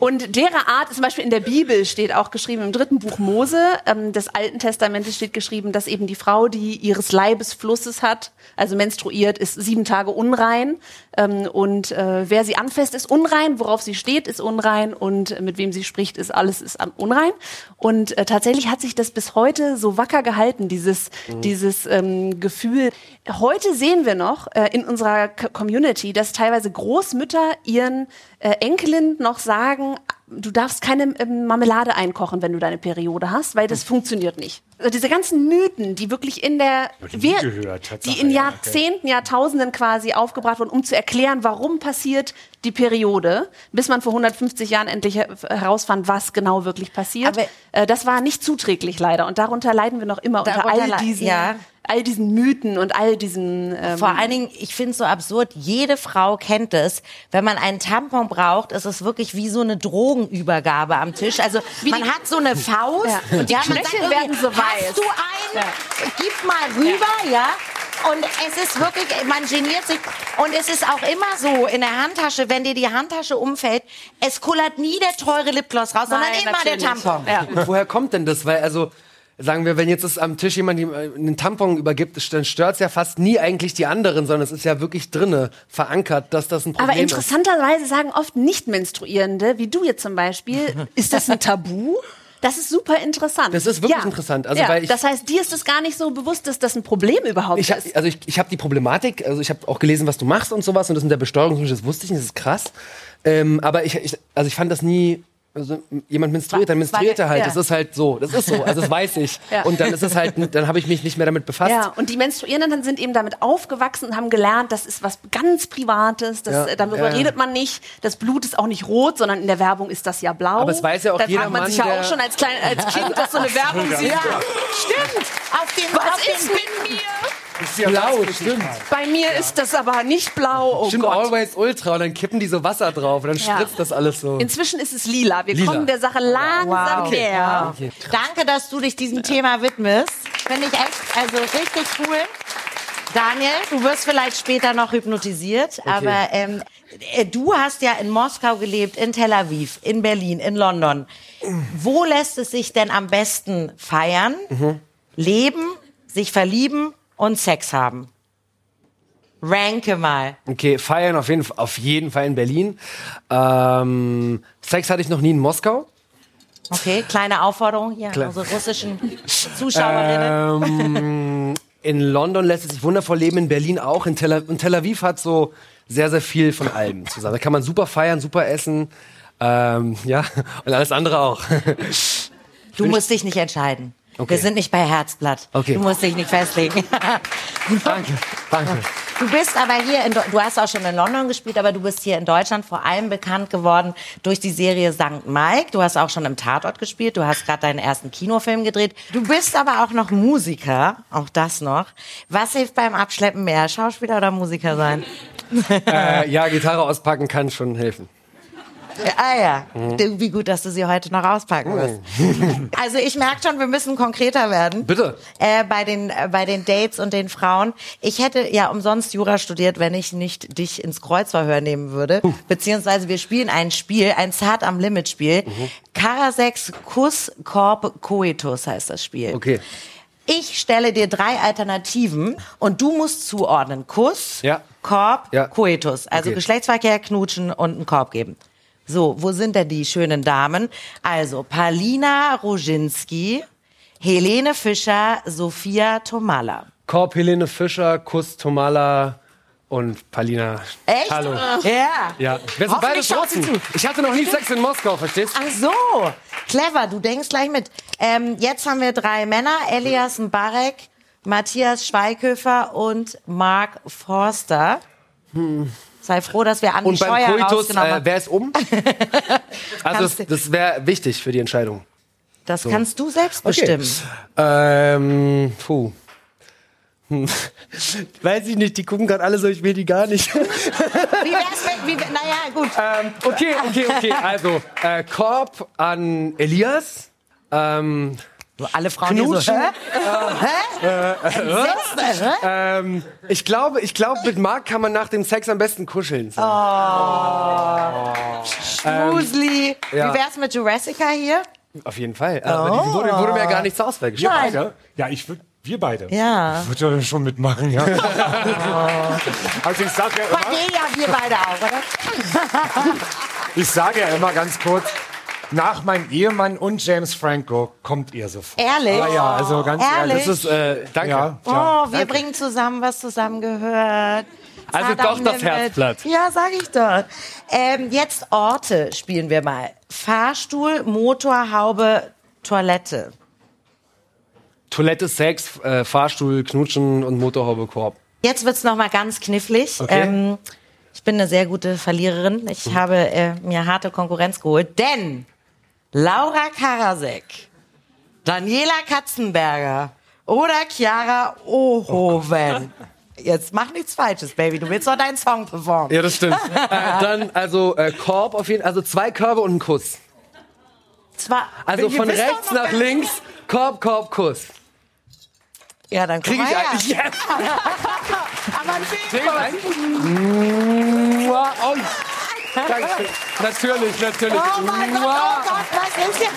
[0.00, 3.60] und derer Art, zum Beispiel in der Bibel steht auch geschrieben, im dritten Buch Mose
[3.86, 8.32] ähm, des Alten Testamentes steht geschrieben, dass eben die Frau, die ihres Leibes Flusses hat,
[8.56, 10.76] also menstruiert, ist sieben Tage unrein.
[11.16, 15.58] Ähm, und äh, wer sie anfasst, ist unrein, worauf sie steht, ist unrein und mit
[15.58, 17.32] wem sie spricht, ist alles ist unrein.
[17.76, 21.10] Und äh, tatsächlich hat sich das bis heute so wacker gehalten, dieses,
[21.42, 22.90] dieses ähm, Gefühl.
[23.28, 28.06] Heute sehen wir noch äh, in unserer Community, dass teilweise Großmütter ihren
[28.38, 29.96] äh, Enkelinnen noch sagen,
[30.28, 34.62] du darfst keine ähm, Marmelade einkochen, wenn du deine Periode hast, weil das funktioniert nicht.
[34.78, 39.72] Also diese ganzen Mythen, die wirklich in der, wir- gehört, die in ja, Jahrzehnten, Jahrtausenden
[39.72, 42.34] quasi aufgebracht wurden, um zu erklären, warum passiert
[42.64, 47.28] die Periode, bis man vor 150 Jahren endlich her- herausfand, was genau wirklich passiert.
[47.38, 50.96] Aber- äh, das war nicht zuträglich leider und darunter leiden wir noch immer unter all
[51.00, 51.54] diesen, ja.
[51.88, 55.52] All diesen Mythen und all diesen ähm, Vor allen Dingen, ich finde es so absurd,
[55.54, 57.02] jede Frau kennt es.
[57.30, 61.40] Wenn man einen Tampon braucht, ist es wirklich wie so eine Drogenübergabe am Tisch.
[61.40, 63.06] Also man die- hat so eine Faust.
[63.06, 63.38] Ja.
[63.38, 64.88] Und die man Knöchel sagt werden so weiß.
[64.88, 65.66] Hast du einen?
[66.18, 67.46] Gib mal rüber, ja.
[68.12, 69.98] Und es ist wirklich, man geniert sich.
[70.36, 73.82] Und es ist auch immer so in der Handtasche, wenn dir die Handtasche umfällt,
[74.20, 76.78] es kullert nie der teure Lipgloss raus, sondern Nein, immer der.
[76.78, 77.26] Tampon.
[77.26, 77.40] Ja.
[77.48, 78.44] Und woher kommt denn das?
[78.44, 78.92] Weil, also,
[79.38, 82.78] sagen wir, wenn jetzt es am Tisch jemand äh, einen Tampon übergibt, dann stört es
[82.80, 86.64] ja fast nie eigentlich die anderen, sondern es ist ja wirklich drinne verankert, dass das
[86.66, 90.60] ein Problem Aber interessanterweise sagen oft Nicht-Menstruierende, wie du jetzt zum Beispiel,
[90.94, 91.96] ist das ein Tabu?
[92.42, 93.54] Das ist super interessant.
[93.54, 94.46] Das ist wirklich interessant.
[94.46, 96.76] Also, ja, weil ich- das heißt, dir ist es gar nicht so bewusst, dass das
[96.76, 97.96] ein Problem überhaupt Ich ist.
[97.96, 100.62] also ich, ich habe die Problematik, also ich habe auch gelesen, was du machst und
[100.62, 102.64] sowas und das mit der Besteuerung, das wusste ich nicht, das ist krass.
[103.24, 105.24] Ähm, aber ich, ich, also ich fand das nie,
[105.56, 107.40] also jemand menstruiert, dann menstruiert er halt.
[107.40, 107.46] ja.
[107.46, 109.40] Das ist halt so, das ist so, also das weiß ich.
[109.50, 109.62] Ja.
[109.62, 111.70] Und dann ist es halt, dann habe ich mich nicht mehr damit befasst.
[111.70, 115.66] Ja, und die Menstruierenden sind eben damit aufgewachsen und haben gelernt, das ist was ganz
[115.66, 117.82] Privates, das, Ja, äh, darüber redet man nicht.
[118.02, 120.58] Das Blut ist auch nicht rot, sondern in der Werbung ist das ja blau.
[120.58, 122.36] Aber es weiß ja auch da jeder fragt man Mann, sich ja auch schon als,
[122.36, 124.08] klein, als Kind, dass so eine Werbung sieht.
[124.10, 125.26] Ja, stimmt.
[125.52, 127.00] Auf den, Was auf ist mit mir?
[127.86, 128.64] Blau, stimmt.
[128.90, 130.82] Bei mir ist das aber nicht blau.
[130.82, 131.12] Oh Stimmt, Gott.
[131.26, 133.56] Always Ultra und dann kippen die so Wasser drauf und dann Ja.
[133.56, 134.38] spritzt das alles so.
[134.38, 135.46] Inzwischen ist es lila.
[135.46, 135.72] Wir Lila.
[135.72, 137.10] kommen der Sache langsam Wow.
[137.10, 137.74] näher.
[138.10, 140.10] Danke, dass du dich diesem Thema widmest.
[140.46, 142.16] Finde ich echt, also richtig cool.
[143.14, 146.62] Daniel, du wirst vielleicht später noch hypnotisiert, aber ähm,
[147.14, 151.06] äh, du hast ja in Moskau gelebt, in Tel Aviv, in Berlin, in London.
[151.78, 154.34] Wo lässt es sich denn am besten feiern,
[155.14, 155.64] leben,
[156.06, 158.08] sich verlieben und Sex haben?
[159.42, 160.36] Ranke mal.
[160.46, 162.78] Okay, feiern auf jeden, auf jeden Fall in Berlin.
[163.30, 165.86] Ähm, Sex hatte ich noch nie in Moskau.
[166.70, 168.98] Okay, kleine Aufforderung hier an unsere russischen
[169.56, 170.62] Zuschauerinnen.
[170.96, 174.06] Ähm, in London lässt es sich wundervoll leben, in Berlin auch.
[174.06, 175.52] In Tel, Aviv, und Tel Aviv hat so
[175.86, 177.34] sehr, sehr viel von allem zusammen.
[177.34, 178.88] Da kann man super feiern, super essen.
[179.38, 180.24] Ähm, ja,
[180.64, 181.42] und alles andere auch.
[182.76, 183.94] Du musst dich nicht entscheiden.
[184.18, 184.30] Okay.
[184.30, 185.48] Wir sind nicht bei Herzblatt.
[185.52, 185.74] Okay.
[185.74, 186.84] Du musst dich nicht festlegen.
[187.84, 188.12] danke,
[188.50, 188.78] danke.
[189.18, 192.02] Du bist aber hier, in, du hast auch schon in London gespielt, aber du bist
[192.02, 195.26] hier in Deutschland vor allem bekannt geworden durch die Serie St.
[195.26, 195.68] Mike.
[195.72, 198.94] Du hast auch schon im Tatort gespielt, du hast gerade deinen ersten Kinofilm gedreht.
[199.12, 201.86] Du bist aber auch noch Musiker, auch das noch.
[202.28, 205.04] Was hilft beim Abschleppen mehr, Schauspieler oder Musiker sein?
[205.86, 208.08] Äh, ja, Gitarre auspacken kann schon helfen.
[209.16, 212.00] Ah ja, Du, wie gut, dass du sie heute noch auspacken wirst.
[212.80, 214.84] Also ich merke schon, wir müssen konkreter werden.
[214.86, 215.16] Bitte.
[215.38, 217.72] Äh, bei den äh, bei den Dates und den Frauen.
[218.00, 222.22] Ich hätte ja umsonst Jura studiert, wenn ich nicht dich ins Kreuzverhör nehmen würde.
[222.48, 225.44] Beziehungsweise wir spielen ein Spiel, ein Zart am Limit Spiel.
[225.94, 229.34] Karasex Kuss Korb Coitus heißt das Spiel.
[229.34, 229.60] Okay.
[230.28, 233.86] Ich stelle dir drei Alternativen und du musst zuordnen.
[233.86, 234.60] Kuss, Ja.
[234.82, 235.46] Korb, Ja.
[235.46, 236.08] Koitus.
[236.08, 236.34] Also Okay.
[236.34, 238.36] Geschlechtsverkehr, knutschen und einen Korb geben.
[238.86, 240.68] So, wo sind denn die schönen Damen?
[241.02, 243.42] Also, Palina Roginski,
[244.00, 246.66] Helene Fischer, Sophia Tomala.
[246.86, 249.18] Korb, Helene Fischer, Kuss, Tomala
[249.68, 250.60] und Palina.
[250.86, 251.10] Echt?
[251.10, 251.34] Hallo.
[251.64, 252.14] Ja.
[252.18, 253.42] Ja, wir sind Russen.
[253.42, 253.52] zu.
[253.74, 255.40] Ich hatte noch nie Sex in Moskau, verstehst du?
[255.42, 256.12] Ach so,
[256.46, 257.70] clever, du denkst gleich mit.
[257.98, 260.76] Ähm, jetzt haben wir drei Männer, Elias Mbarek,
[261.24, 264.80] Matthias Schweighöfer und Mark Forster.
[266.06, 268.52] Sei froh, dass wir Andi Und beim Scheuer Koitus, äh, wer ist um?
[269.82, 271.84] also das, das wäre wichtig für die Entscheidung.
[272.44, 273.84] Das kannst du selbst bestimmen.
[274.36, 275.90] Ähm, puh.
[277.08, 277.26] Hm.
[278.22, 280.32] Weiß ich nicht, die gucken gerade alle so, ich will die gar nicht.
[280.34, 282.70] Wie wär's mit, wie, naja, gut.
[282.78, 284.12] ähm, okay, okay, okay.
[284.12, 287.10] Also, äh, Korb an Elias.
[287.50, 288.16] Ähm,
[288.56, 289.54] Du, alle Frauen hier so, Knutschen.
[289.54, 289.68] hä?
[290.80, 291.14] hä?
[291.24, 292.32] Entsetzt, hä?
[292.42, 296.30] ähm, ich glaube, ich glaube, mit Marc kann man nach dem Sex am besten kuscheln.
[296.30, 296.40] So.
[298.80, 299.76] Schmusli.
[299.92, 300.10] ja.
[300.10, 301.42] Wie wär's mit Jurassica hier?
[301.84, 302.42] Auf jeden Fall.
[302.44, 304.32] Aber die wurde, wurde mir ja gar nicht zur Auswahl gestellt.
[304.32, 304.52] Nein.
[304.54, 306.06] Ja, ja ich würde, wir beide.
[306.08, 306.62] Ja.
[306.62, 307.82] Ich würde ja schon mitmachen, ja.
[309.64, 311.82] also ich sage ja, immer, Cornelia, wir beide auch, oder?
[313.54, 314.84] ich sage ja immer ganz kurz,
[315.50, 318.60] nach meinem Ehemann und James Franco kommt ihr sofort.
[318.60, 318.98] Ehrlich?
[318.98, 320.26] Ja, ja, also ganz Ehrlich?
[320.26, 320.26] ehrlich.
[320.26, 321.10] Das ist, äh, danke.
[321.10, 321.86] Ja, ja.
[321.86, 324.26] Oh, wir bringen zusammen, was zusammengehört.
[324.72, 325.42] Also Zart doch das.
[325.42, 326.04] Herzblatt.
[326.04, 327.04] Ja, sag ich doch.
[327.50, 329.70] Ähm, jetzt Orte spielen wir mal.
[329.88, 332.10] Fahrstuhl, Motorhaube,
[332.42, 333.12] Toilette.
[334.70, 337.96] Toilette, Sex, äh, Fahrstuhl, Knutschen und Motorhaube, Korb.
[338.24, 339.80] Jetzt wird's noch mal ganz knifflig.
[339.80, 340.02] Okay.
[340.02, 340.38] Ähm,
[340.92, 342.48] ich bin eine sehr gute Verliererin.
[342.48, 345.26] Ich habe äh, mir harte Konkurrenz geholt, denn
[345.92, 347.48] Laura Karasek,
[348.24, 349.90] Daniela Katzenberger
[350.26, 352.72] oder Chiara Ohoven.
[353.18, 354.58] Jetzt mach nichts Falsches, Baby.
[354.58, 355.90] Du willst doch deinen Song performen.
[355.90, 356.36] Ja, das stimmt.
[356.54, 356.68] äh,
[357.00, 359.98] dann also äh, Korb auf jeden Fall, also zwei Körbe und ein Kuss.
[361.16, 364.48] Zwar, Also von rechts nach links, Korb, Korb, Kuss.
[365.88, 367.04] Ja, dann Kriege mal ich her.
[367.04, 367.14] Yes!
[368.60, 369.22] Aber ein Krieg?
[371.26, 371.74] Mua, oh.
[372.56, 373.06] Dankeschön.
[373.42, 374.40] Natürlich, natürlich.
[374.58, 376.28] Oh mein Gott, oh Gott, was ist hier?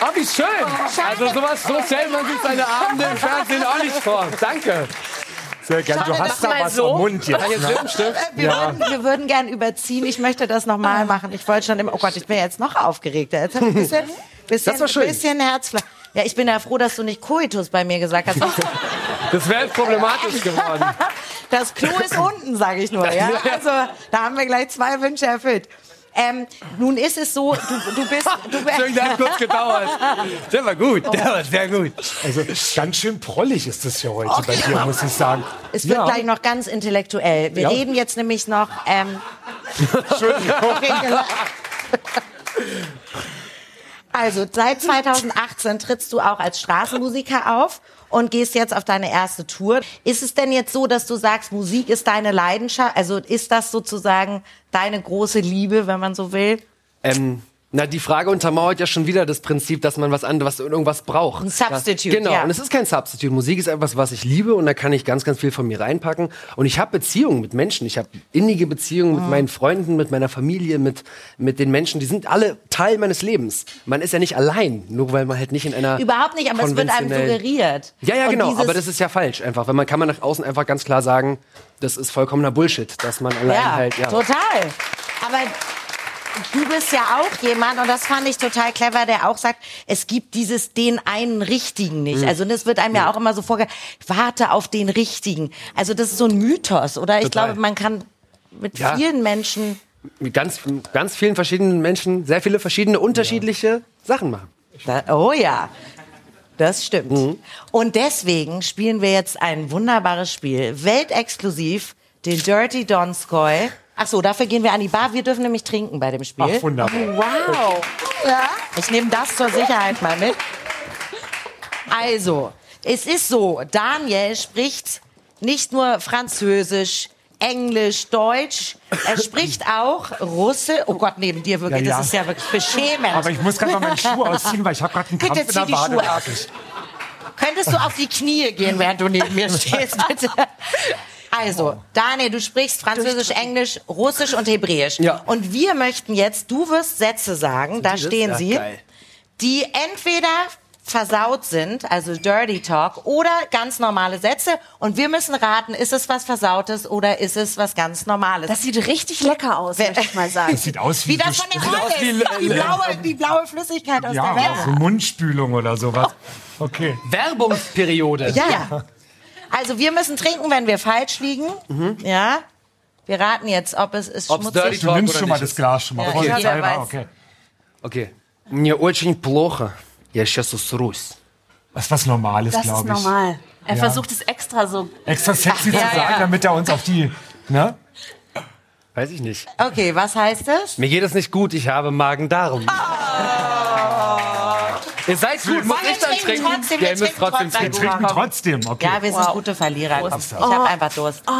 [0.00, 0.46] Oh, wie schön.
[1.08, 4.26] Also sowas, so stellt man sich seine Abende im Fernsehen auch nicht vor.
[4.40, 4.86] Danke.
[5.62, 6.04] Sehr gern.
[6.04, 7.40] Du hast da mal was so- am Mund jetzt.
[7.40, 8.14] Ne?
[8.34, 10.04] Wir, würden, wir würden gern überziehen.
[10.04, 11.32] Ich möchte das nochmal machen.
[11.32, 13.40] Ich wollte schon immer, oh Gott, ich bin jetzt noch aufgeregter.
[13.40, 14.04] Jetzt ich ein bisschen,
[14.46, 15.06] bisschen, Das war schön.
[15.06, 15.82] bisschen Herzfleisch.
[16.12, 18.38] Ja, ich bin ja froh, dass du nicht Koitus bei mir gesagt hast.
[19.32, 20.84] Das wäre jetzt problematisch geworden.
[21.50, 23.10] Das Klo ist unten, sage ich nur.
[23.10, 23.30] Ja?
[23.52, 23.70] Also
[24.10, 25.68] da haben wir gleich zwei Wünsche erfüllt.
[26.16, 26.46] Ähm,
[26.78, 27.60] nun ist es so, du,
[27.96, 29.88] du bist, du Entschuldigung, der hat kurz gedauert.
[30.52, 31.92] Der war gut, der war sehr gut.
[32.22, 32.42] Also
[32.76, 35.42] ganz schön prollig ist das ja heute bei dir, muss ich sagen.
[35.72, 36.04] Es wird ja.
[36.04, 37.56] gleich noch ganz intellektuell.
[37.56, 37.68] Wir Ja.
[37.70, 38.68] reden jetzt nämlich noch.
[38.86, 39.20] Ähm,
[44.12, 47.80] also seit 2018 trittst du auch als Straßenmusiker auf
[48.14, 49.80] und gehst jetzt auf deine erste Tour.
[50.04, 52.96] Ist es denn jetzt so, dass du sagst, Musik ist deine Leidenschaft?
[52.96, 56.62] Also ist das sozusagen deine große Liebe, wenn man so will?
[57.02, 57.42] Ähm,
[57.76, 61.02] na, die Frage untermauert ja schon wieder das Prinzip, dass man was anderes, was irgendwas
[61.02, 61.42] braucht.
[61.42, 62.44] Ein Substitute, Genau, ja.
[62.44, 63.32] und es ist kein Substitute.
[63.34, 65.80] Musik ist etwas, was ich liebe und da kann ich ganz, ganz viel von mir
[65.80, 66.28] reinpacken.
[66.54, 67.84] Und ich habe Beziehungen mit Menschen.
[67.84, 69.20] Ich habe innige Beziehungen Mhm.
[69.22, 71.02] mit meinen Freunden, mit meiner Familie, mit,
[71.36, 71.98] mit den Menschen.
[71.98, 73.64] Die sind alle Teil meines Lebens.
[73.86, 76.62] Man ist ja nicht allein, nur weil man halt nicht in einer Überhaupt nicht, aber
[76.62, 77.92] es wird einem suggeriert.
[78.02, 79.66] Ja, ja, Und genau, aber das ist ja falsch einfach.
[79.66, 81.38] Weil man kann man nach außen einfach ganz klar sagen,
[81.80, 84.06] das ist vollkommener Bullshit, dass man allein ja, halt, ja.
[84.06, 84.60] total.
[85.26, 85.38] Aber
[86.52, 90.06] du bist ja auch jemand, und das fand ich total clever, der auch sagt, es
[90.06, 92.22] gibt dieses den einen Richtigen nicht.
[92.22, 92.28] Mhm.
[92.28, 93.66] Also das wird einem ja auch immer so vorge,
[94.06, 95.50] warte auf den Richtigen.
[95.74, 97.18] Also das ist so ein Mythos, oder?
[97.18, 97.46] Ich Total.
[97.46, 98.04] glaube, man kann
[98.50, 98.96] mit Ja.
[98.96, 99.80] vielen Menschen
[100.20, 100.60] Mit ganz,
[100.92, 104.48] ganz vielen verschiedenen Menschen sehr viele verschiedene, unterschiedliche Sachen machen.
[104.84, 105.68] Da, oh ja,
[106.58, 107.10] das stimmt.
[107.10, 107.38] Mhm.
[107.70, 111.94] Und deswegen spielen wir jetzt ein wunderbares Spiel, weltexklusiv,
[112.26, 113.70] den Dirty Donskoy.
[113.96, 115.12] Ach so, dafür gehen wir an die Bar.
[115.12, 116.56] Wir dürfen nämlich trinken bei dem Spiel.
[116.58, 116.92] Ach, wunderbar.
[117.16, 117.80] Wow.
[118.26, 118.48] Ja.
[118.76, 120.34] Ich nehme das zur Sicherheit mal mit.
[121.90, 122.52] Also,
[122.82, 125.00] es ist so, Daniel spricht
[125.40, 128.76] nicht nur Französisch, Englisch, Deutsch,
[129.06, 130.84] er spricht auch Russe.
[130.86, 131.96] Oh Gott, neben dir wirklich, Ja, ja.
[131.98, 133.14] das ist ja wirklich beschämend.
[133.14, 135.48] Aber ich muss gerade mal meinen Schuh ausziehen, weil ich habe gerade einen Bitte Krampf
[135.48, 136.48] in zieh der ich.
[137.36, 140.28] Könntest du auf die Knie gehen, während du neben mir stehst, bitte?
[141.36, 145.00] Also, Daniel, du sprichst Französisch, Englisch, Russisch und Hebräisch.
[145.00, 145.22] Ja.
[145.26, 148.78] Und wir möchten jetzt, du wirst Sätze sagen, da stehen Ja, sie, geil.
[149.40, 150.28] die entweder
[150.86, 154.50] versaut sind, also Dirty Talk, oder ganz normale Sätze.
[154.78, 158.48] Und wir müssen raten, ist es was Versautes oder ist es was ganz Normales?
[158.48, 160.52] Das sieht richtig lecker aus, möchte ich mal sagen.
[160.52, 162.40] Das sieht aus wie, wie das von der ist.
[162.40, 164.56] Die blaue, die blaue Flüssigkeit aus ja, der Welt.
[164.66, 166.14] so Mundspülung oder sowas.
[166.58, 166.96] Okay.
[167.10, 168.30] Werbungsperiode.
[168.30, 168.84] Ja.
[169.49, 171.45] Also wir müssen trinken, wenn wir falsch liegen.
[172.03, 172.39] Ja.
[173.05, 174.61] Wir raten jetzt, ob es ist Ob's schmutzig.
[174.61, 175.55] dirty Du talk nimmst oder schon mal nicht das ist.
[175.55, 176.67] Glas schon mal Ja, vor ja, sich wer selber.
[176.67, 176.77] weiß.
[176.79, 177.05] Okay.
[177.81, 178.13] Okay.
[178.51, 179.71] Мне очень плохо.
[180.13, 181.15] Я сейчас усрусь.
[181.73, 182.93] Das ist was Normales, Das ist glaube ich.
[183.03, 183.39] normal.
[183.65, 183.79] Er Ja.
[183.83, 184.89] versucht es extra so.
[185.05, 186.19] Extra sexy zu ja, sagen, ja.
[186.19, 187.11] damit er uns auf die.
[187.47, 187.75] Ne?
[188.95, 189.47] Weiß ich nicht.
[189.57, 190.77] Okay, was heißt es?
[190.77, 192.65] Mir geht es nicht gut, ich habe Magen-Darm.
[195.06, 196.44] Ihr seid gut, muss ich dann trinken?
[196.44, 198.86] Trotzdem, wir müsst trotzdem Wir trinken trotzdem, trotzdem, okay.
[198.86, 199.32] Ja, wir sind wow.
[199.34, 199.98] gute Verlierer.
[200.00, 200.18] Komm.
[200.18, 200.62] Ich hab oh.
[200.62, 201.22] einfach Durst.
[201.26, 201.32] Oh.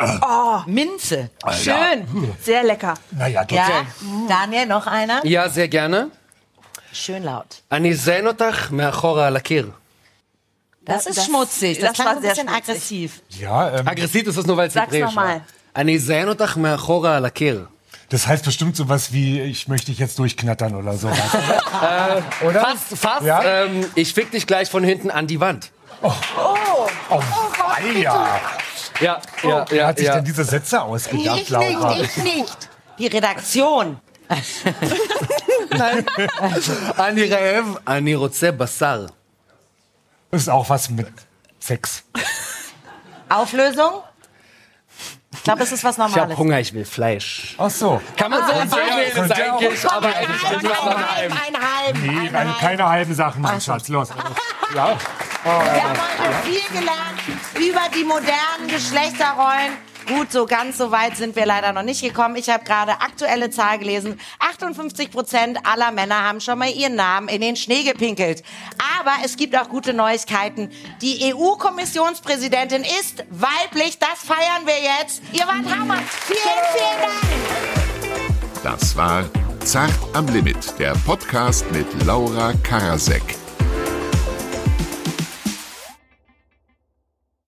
[0.00, 0.04] oh.
[0.04, 0.64] Ah.
[0.66, 1.30] Minze.
[1.42, 2.10] Ah, Schön.
[2.10, 2.34] Hm.
[2.42, 2.94] Sehr lecker.
[3.10, 3.58] Naja, trotzdem.
[3.58, 4.28] Ja.
[4.28, 5.24] Daniel, noch einer?
[5.24, 6.10] Ja, sehr gerne.
[6.92, 7.62] Schön laut.
[10.86, 11.78] Das, das ist schmutzig.
[11.78, 12.68] Das, das klang war ein bisschen schmutzig.
[12.68, 13.22] aggressiv.
[13.30, 15.08] Ja, ähm, aggressiv ist das nur, weil es hebräisch war.
[15.08, 15.42] Sag's nochmal.
[18.08, 21.18] Das heißt bestimmt sowas wie, ich möchte dich jetzt durchknattern oder sowas.
[21.34, 22.60] äh, oder?
[22.60, 23.26] Fast, fast.
[23.26, 23.64] Ja?
[23.64, 25.72] Ähm, ich fick dich gleich von hinten an die Wand.
[26.02, 28.40] Oh, oh, oh, oh ja.
[29.00, 30.14] Ja, oh, ja, Wer hat sich ja.
[30.16, 31.96] denn diese Sätze ausgedacht, ich Laura?
[31.96, 32.68] Nicht, ich nicht.
[32.98, 33.98] Die Redaktion.
[35.70, 36.06] Nein.
[36.96, 39.06] Ani Reev, Ani Rotze Basar.
[40.30, 41.08] Ist auch was mit
[41.58, 42.04] Sex.
[43.28, 44.02] Auflösung?
[45.32, 46.38] Ich glaube, es ist was Ich hab Normales.
[46.38, 47.54] Hunger, ich will Fleisch.
[47.58, 48.00] Ach so.
[48.16, 50.86] Kann man so Ah, so ja, sehen, könnte ist eigentlich, aber Ein, ein, ein, noch
[50.86, 52.02] ein, ein.
[52.02, 52.60] Nee, ein keine, halb.
[52.60, 53.88] keine halben Sachen, mein Schatz.
[53.88, 54.08] Los.
[54.74, 54.96] Ja.
[55.44, 57.20] Wir haben heute viel gelernt
[57.54, 59.78] über die modernen Geschlechterrollen.
[60.06, 62.36] Gut, so ganz so weit sind wir leider noch nicht gekommen.
[62.36, 64.20] Ich habe gerade aktuelle Zahl gelesen.
[64.38, 68.44] 58 Prozent aller Männer haben schon mal ihren Namen in den Schnee gepinkelt.
[69.00, 70.70] Aber es gibt auch gute Neuigkeiten.
[71.02, 73.98] Die EU-Kommissionspräsidentin ist weiblich.
[73.98, 75.22] Das feiern wir jetzt.
[75.32, 75.98] Ihr wart Hammer.
[76.24, 76.40] Vielen,
[76.72, 78.62] vielen Dank.
[78.62, 79.24] Das war
[79.64, 83.45] Zart am Limit, der Podcast mit Laura Karasek.